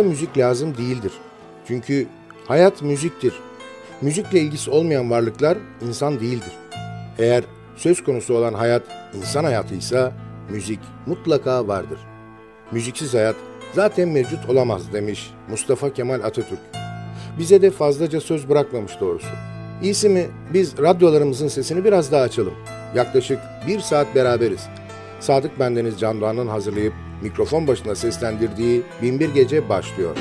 [0.00, 1.12] Hayatta müzik lazım değildir.
[1.66, 2.06] Çünkü
[2.46, 3.34] hayat müziktir.
[4.00, 6.52] Müzikle ilgisi olmayan varlıklar insan değildir.
[7.18, 7.44] Eğer
[7.76, 8.82] söz konusu olan hayat
[9.14, 10.12] insan hayatıysa
[10.50, 11.98] müzik mutlaka vardır.
[12.72, 13.36] Müziksiz hayat
[13.74, 16.60] zaten mevcut olamaz demiş Mustafa Kemal Atatürk.
[17.38, 19.28] Bize de fazlaca söz bırakmamış doğrusu.
[19.82, 22.54] İyisi mi biz radyolarımızın sesini biraz daha açalım.
[22.94, 24.68] Yaklaşık bir saat beraberiz.
[25.20, 30.16] Sadık Bendeniz Can Doğan'ın hazırlayıp mikrofon başına seslendirdiği Binbir Gece başlıyor.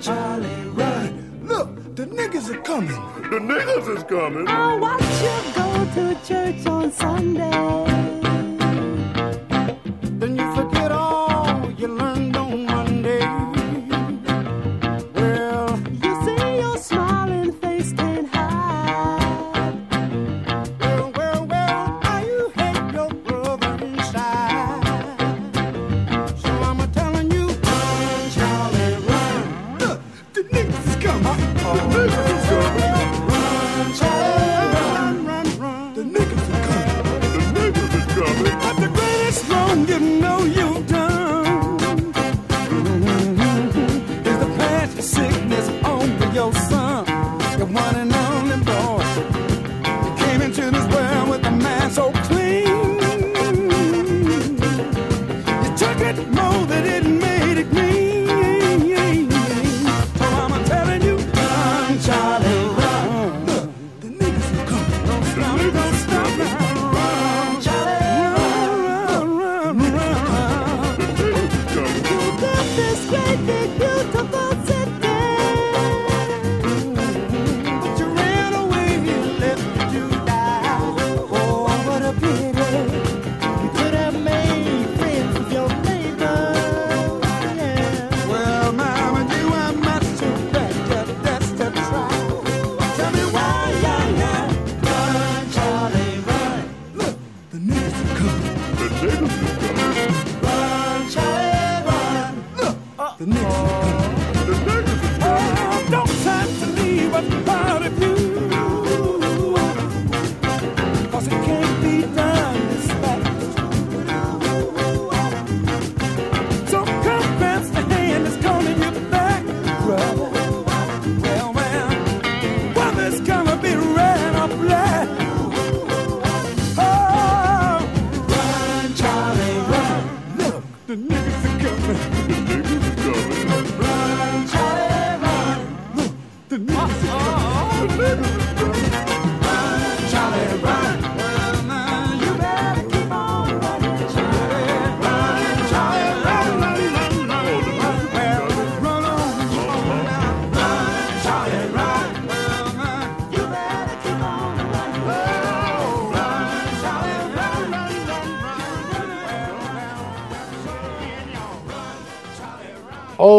[0.00, 1.48] Charlie, run.
[1.48, 2.96] Look, the niggas are coming.
[3.30, 5.59] The niggas is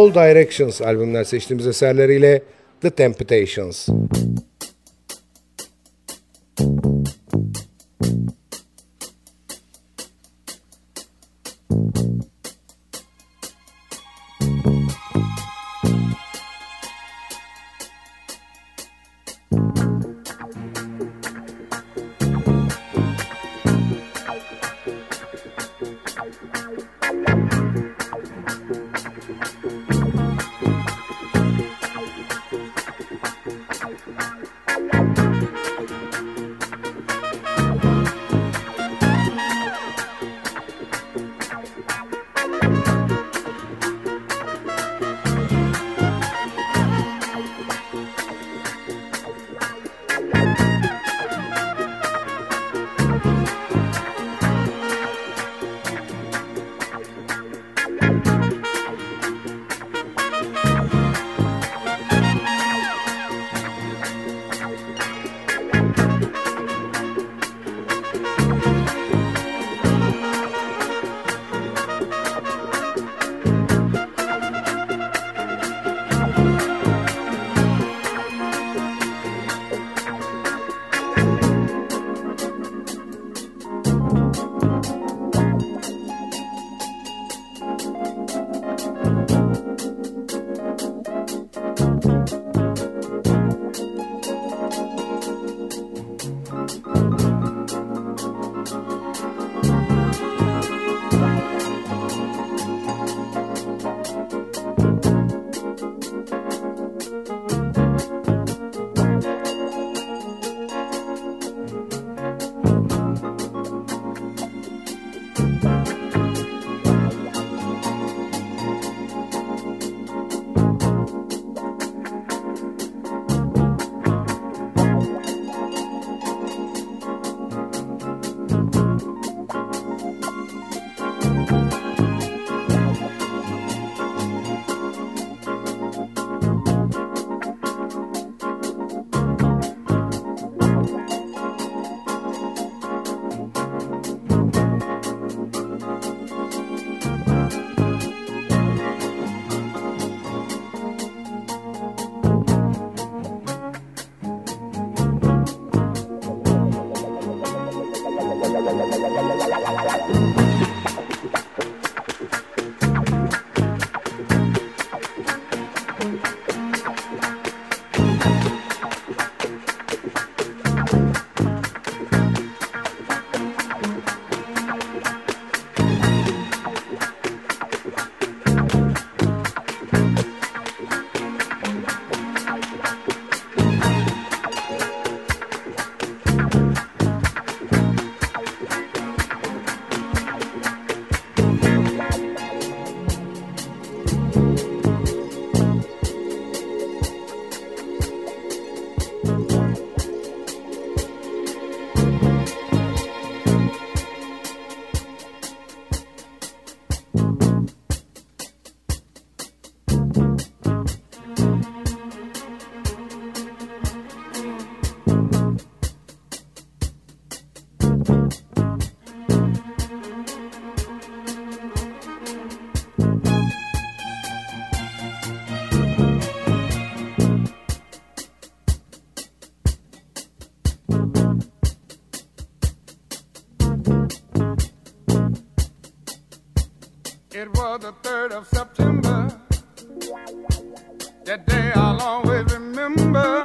[0.01, 2.43] All Directions albümünden seçtiğimiz eserleriyle
[2.81, 3.89] The Temptations.
[238.21, 239.39] 23rd of September.
[241.25, 243.43] That day I'll always remember.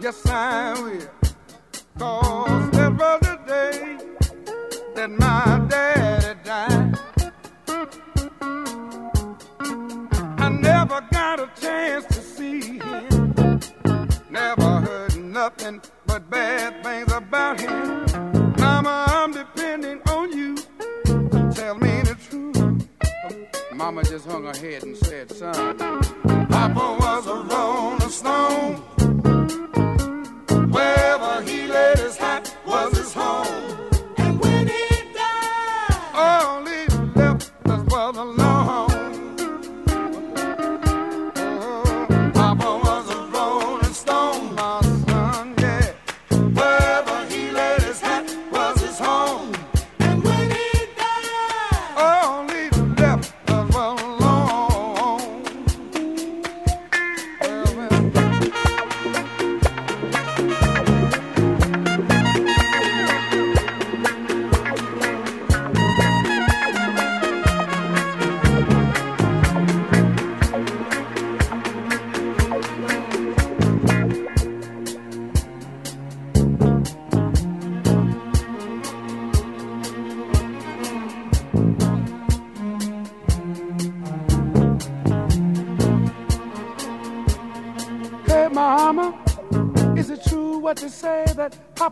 [0.00, 1.08] Yes, I will.
[1.98, 3.98] Cause that was the day
[4.94, 6.98] that my daddy died.
[10.38, 13.60] I never got a chance to see him.
[14.30, 16.81] Never heard nothing but bad
[24.32, 25.76] hung her head and said, son,
[26.48, 28.91] Papa was a rolling stone.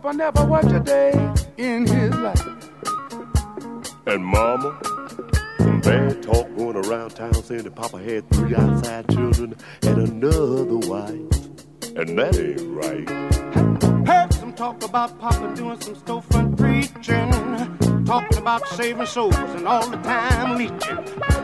[0.01, 1.11] Papa never worked a day
[1.57, 2.47] in his life.
[4.07, 4.79] And Mama,
[5.59, 10.77] some bad talk going around town saying that Papa had three outside children and another
[10.89, 11.11] wife.
[11.95, 14.07] And that ain't right.
[14.07, 19.87] Heard some talk about Papa doing some storefront preaching, talking about saving souls and all
[19.87, 21.40] the time leeching.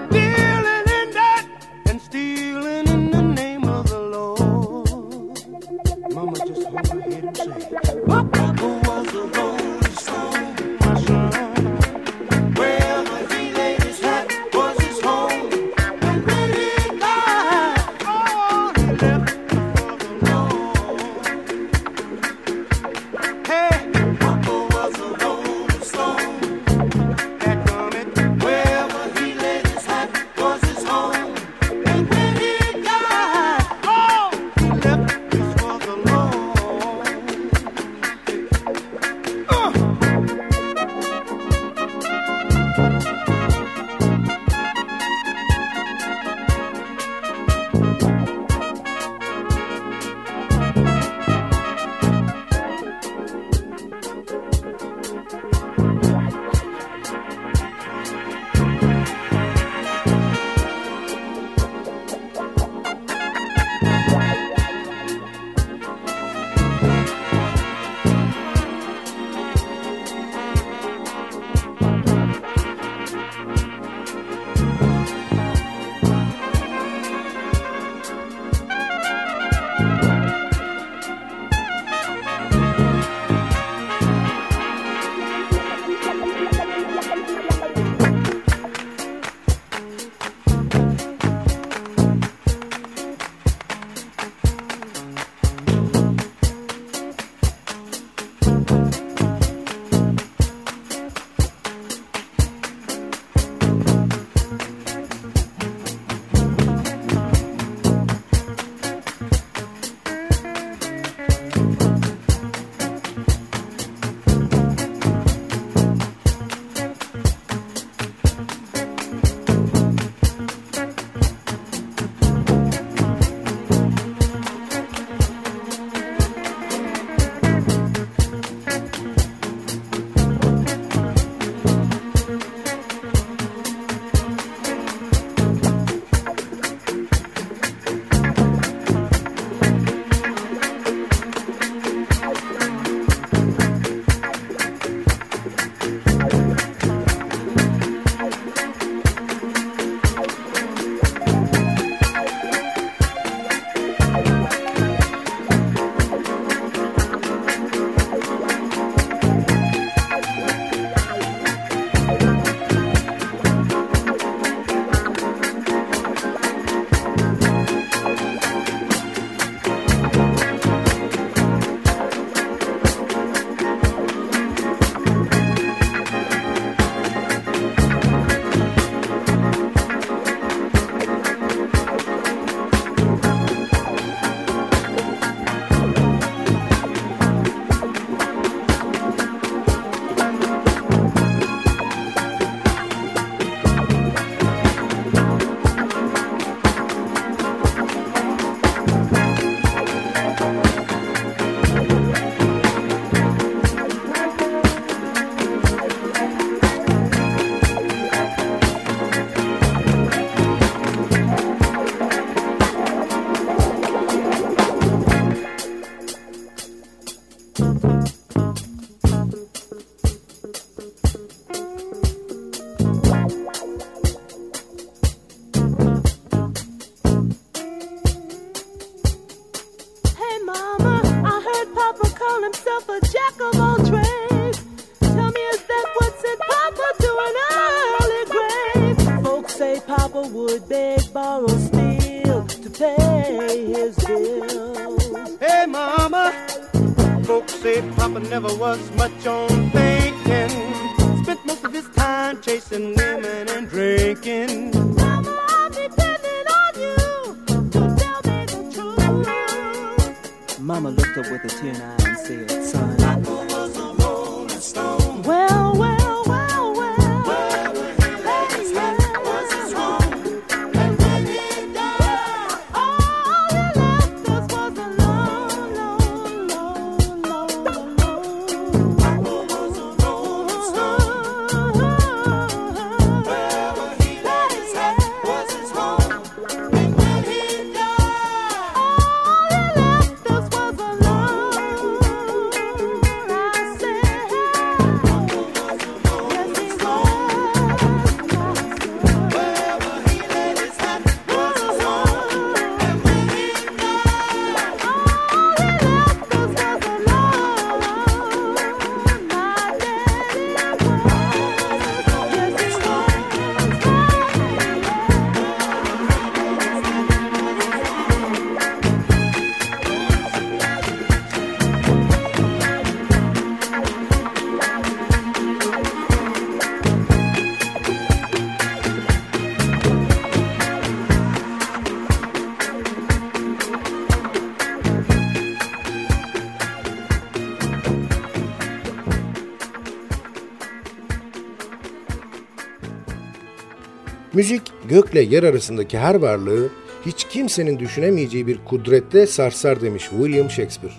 [344.97, 346.69] Gökle yer arasındaki her varlığı
[347.05, 350.93] hiç kimsenin düşünemeyeceği bir kudrette sarsar demiş William Shakespeare.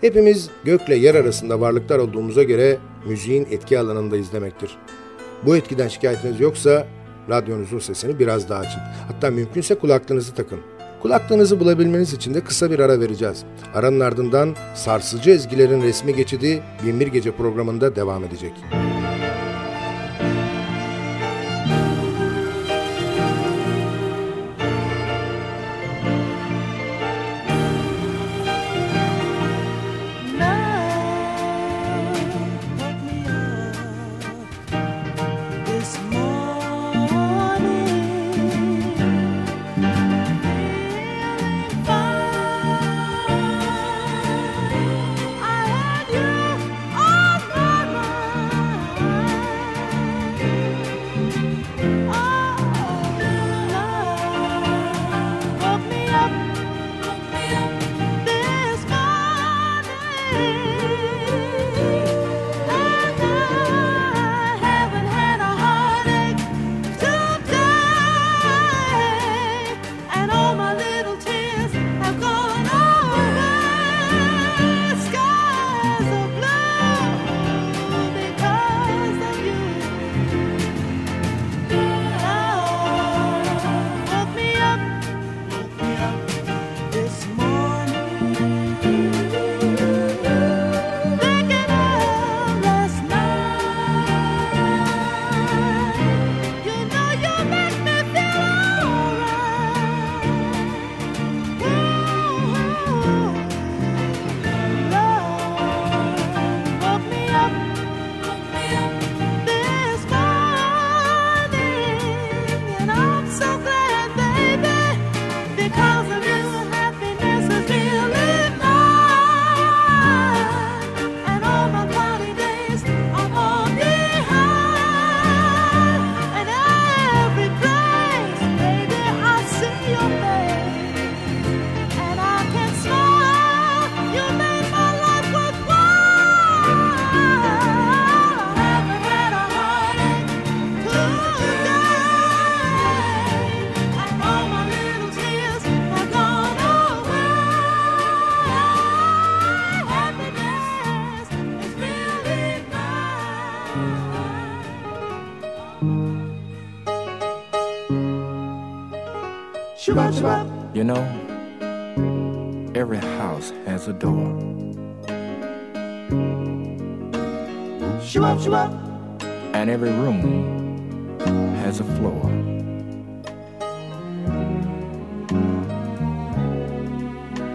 [0.00, 4.70] Hepimiz gökle yer arasında varlıklar olduğumuza göre müziğin etki alanında izlemektir.
[5.46, 6.86] Bu etkiden şikayetiniz yoksa
[7.28, 8.80] radyonuzun sesini biraz daha açın.
[9.08, 10.60] Hatta mümkünse kulaklığınızı takın.
[11.02, 13.44] Kulaklığınızı bulabilmeniz için de kısa bir ara vereceğiz.
[13.74, 18.52] Aranın ardından sarsıcı ezgilerin resmi geçidi Binbir Gece programında devam edecek.
[18.70, 18.85] This
[169.54, 171.18] And every room
[171.56, 172.30] has a floor.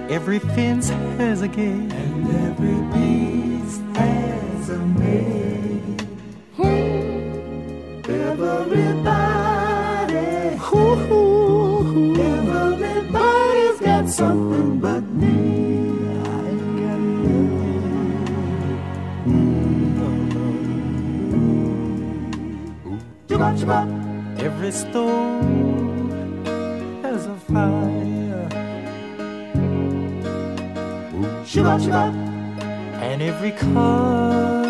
[0.10, 1.92] Every fence has a gate.
[1.94, 6.08] And every beast has a maid.
[8.10, 9.38] Everybody,
[12.20, 14.71] everybody's got something
[23.52, 25.44] Every stove
[27.04, 28.48] has a fire.
[33.02, 34.64] And every car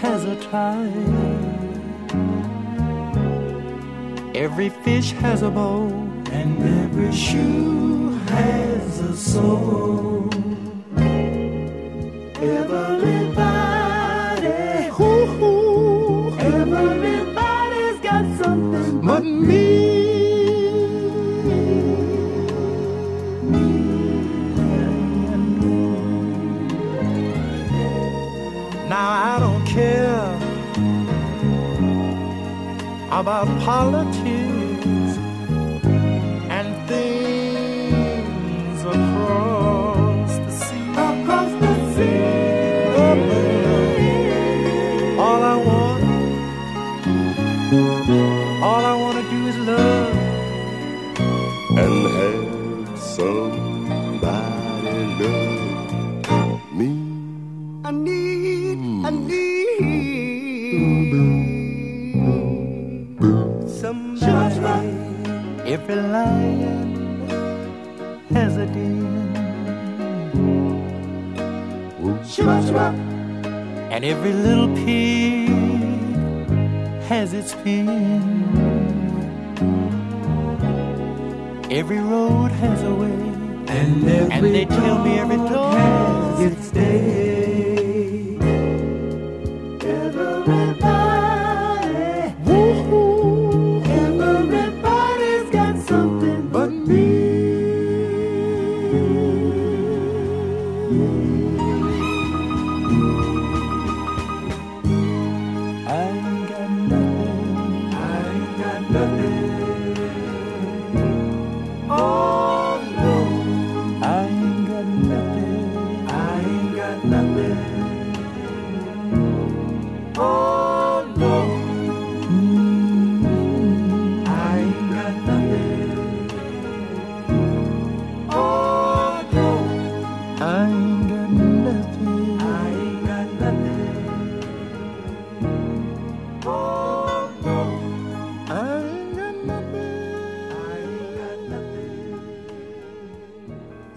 [0.00, 0.90] has a tire.
[4.34, 5.86] Every fish has a bow.
[6.32, 10.28] And every shoe has a soul.
[12.36, 13.49] Everybody,
[19.02, 19.80] but me.
[28.88, 30.36] Now I don't care
[33.10, 34.39] about politics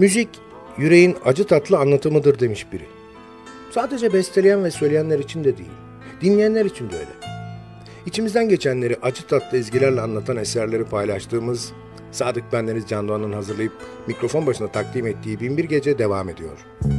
[0.03, 0.29] Müzik
[0.77, 2.83] yüreğin acı tatlı anlatımıdır demiş biri.
[3.71, 5.69] Sadece besteleyen ve söyleyenler için de değil,
[6.21, 7.09] dinleyenler için de öyle.
[8.05, 11.71] İçimizden geçenleri acı tatlı ezgilerle anlatan eserleri paylaştığımız
[12.11, 13.73] Sadık Bendeniz Can Doğan'ın hazırlayıp
[14.07, 16.57] mikrofon başına takdim ettiği Binbir Gece devam ediyor.
[16.81, 16.92] Müzik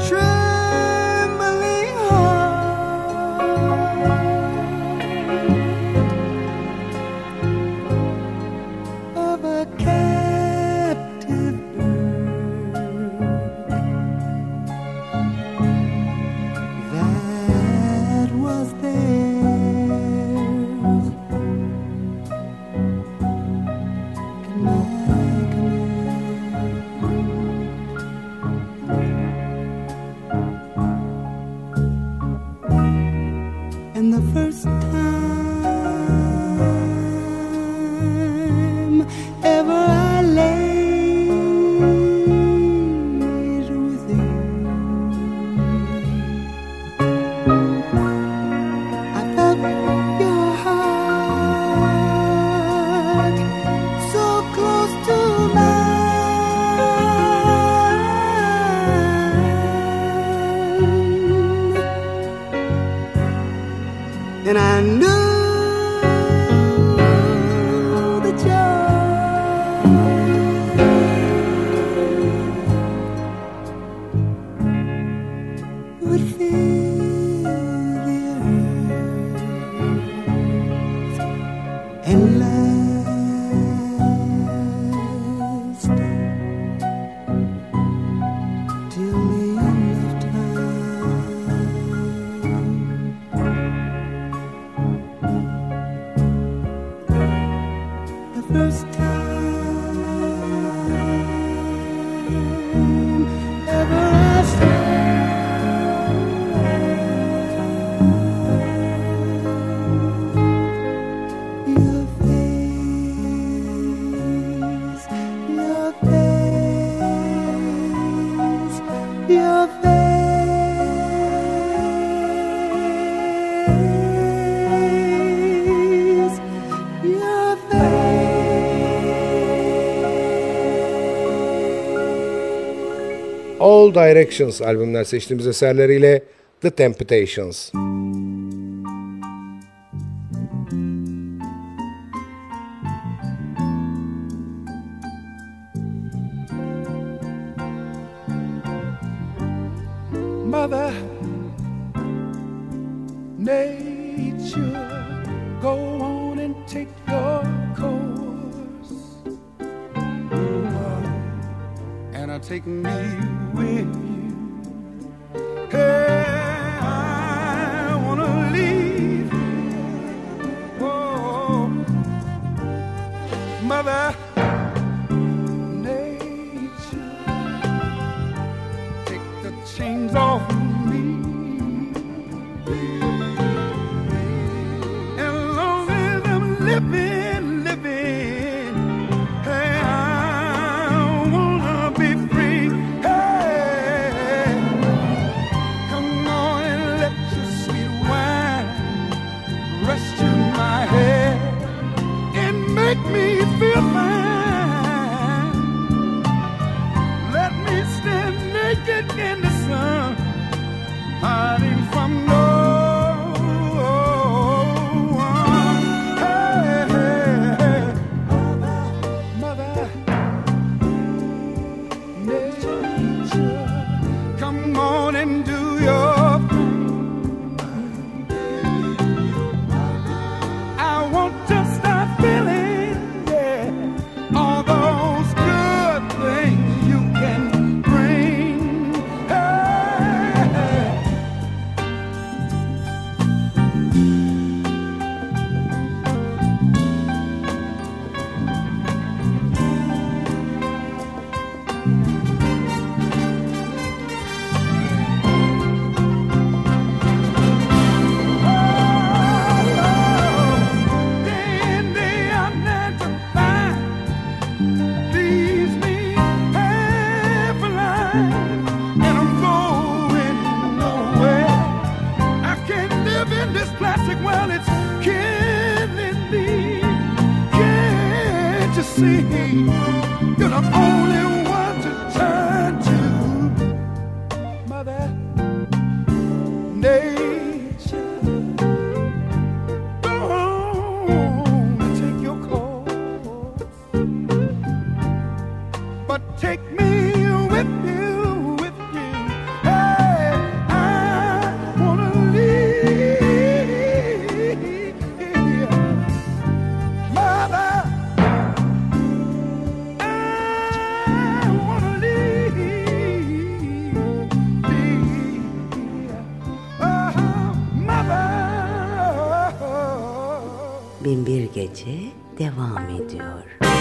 [0.00, 0.51] 却
[82.12, 82.41] and
[133.94, 136.22] Directions albümler seçtiğimiz eserleriyle
[136.60, 137.72] The Temptations.
[162.42, 162.82] take me
[163.54, 164.11] with you.
[321.04, 321.98] Bin Bir Gece
[322.38, 323.71] devam ediyor.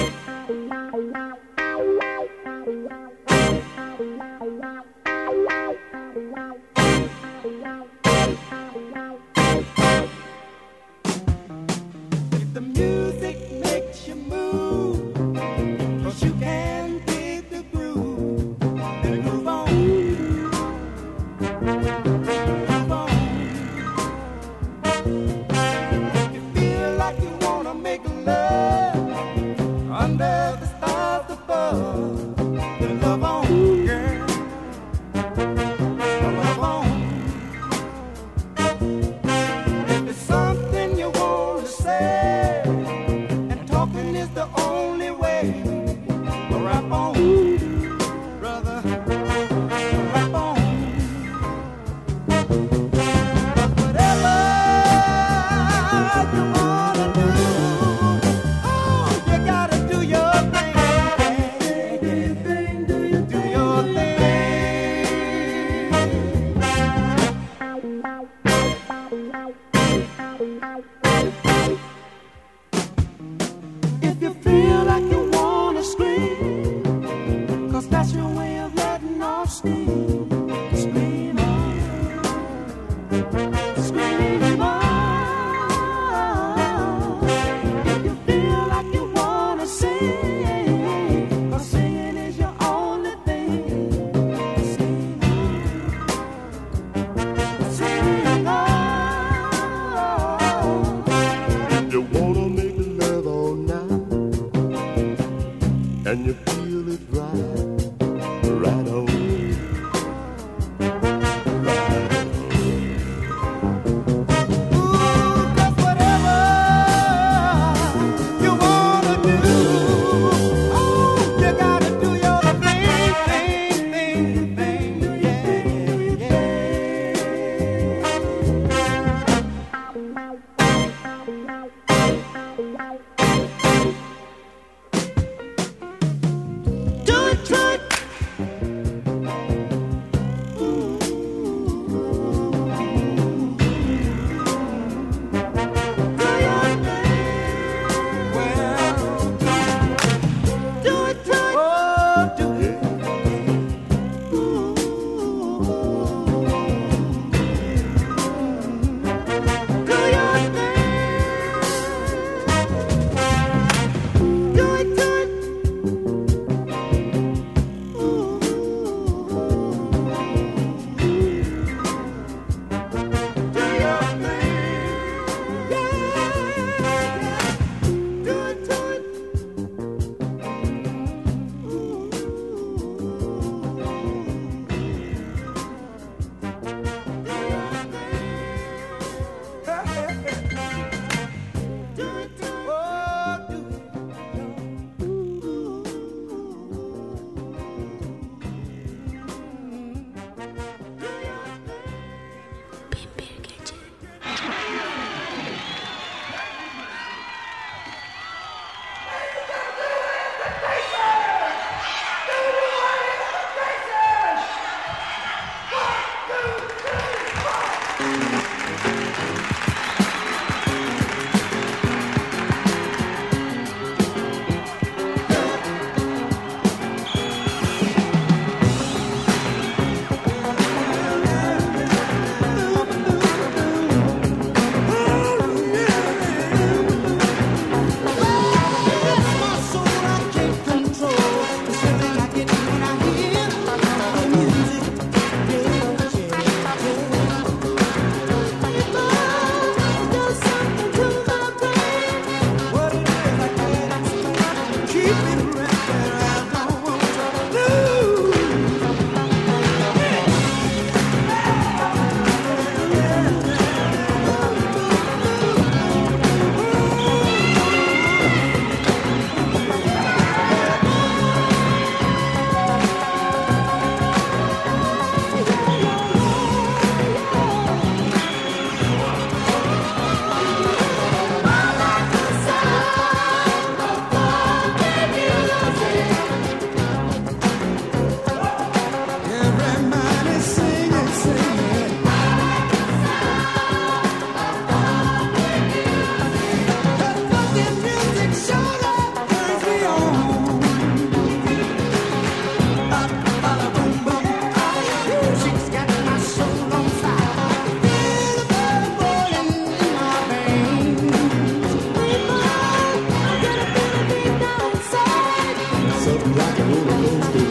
[316.04, 317.51] something like a roller coaster.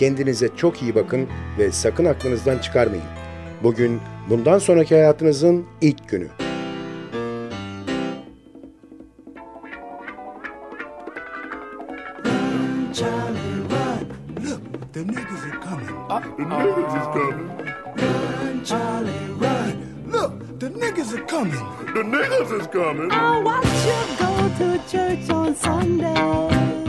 [0.00, 1.28] Kendinize çok iyi bakın
[1.58, 3.04] ve sakın aklınızdan çıkarmayın.
[3.62, 6.28] Bugün bundan sonraki hayatınızın ilk günü.
[21.28, 21.54] Coming.
[21.94, 23.12] The niggas is coming.
[23.12, 26.79] I watch you go to church on Sunday.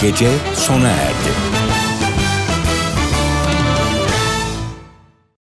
[0.00, 1.21] Gece sona erdi.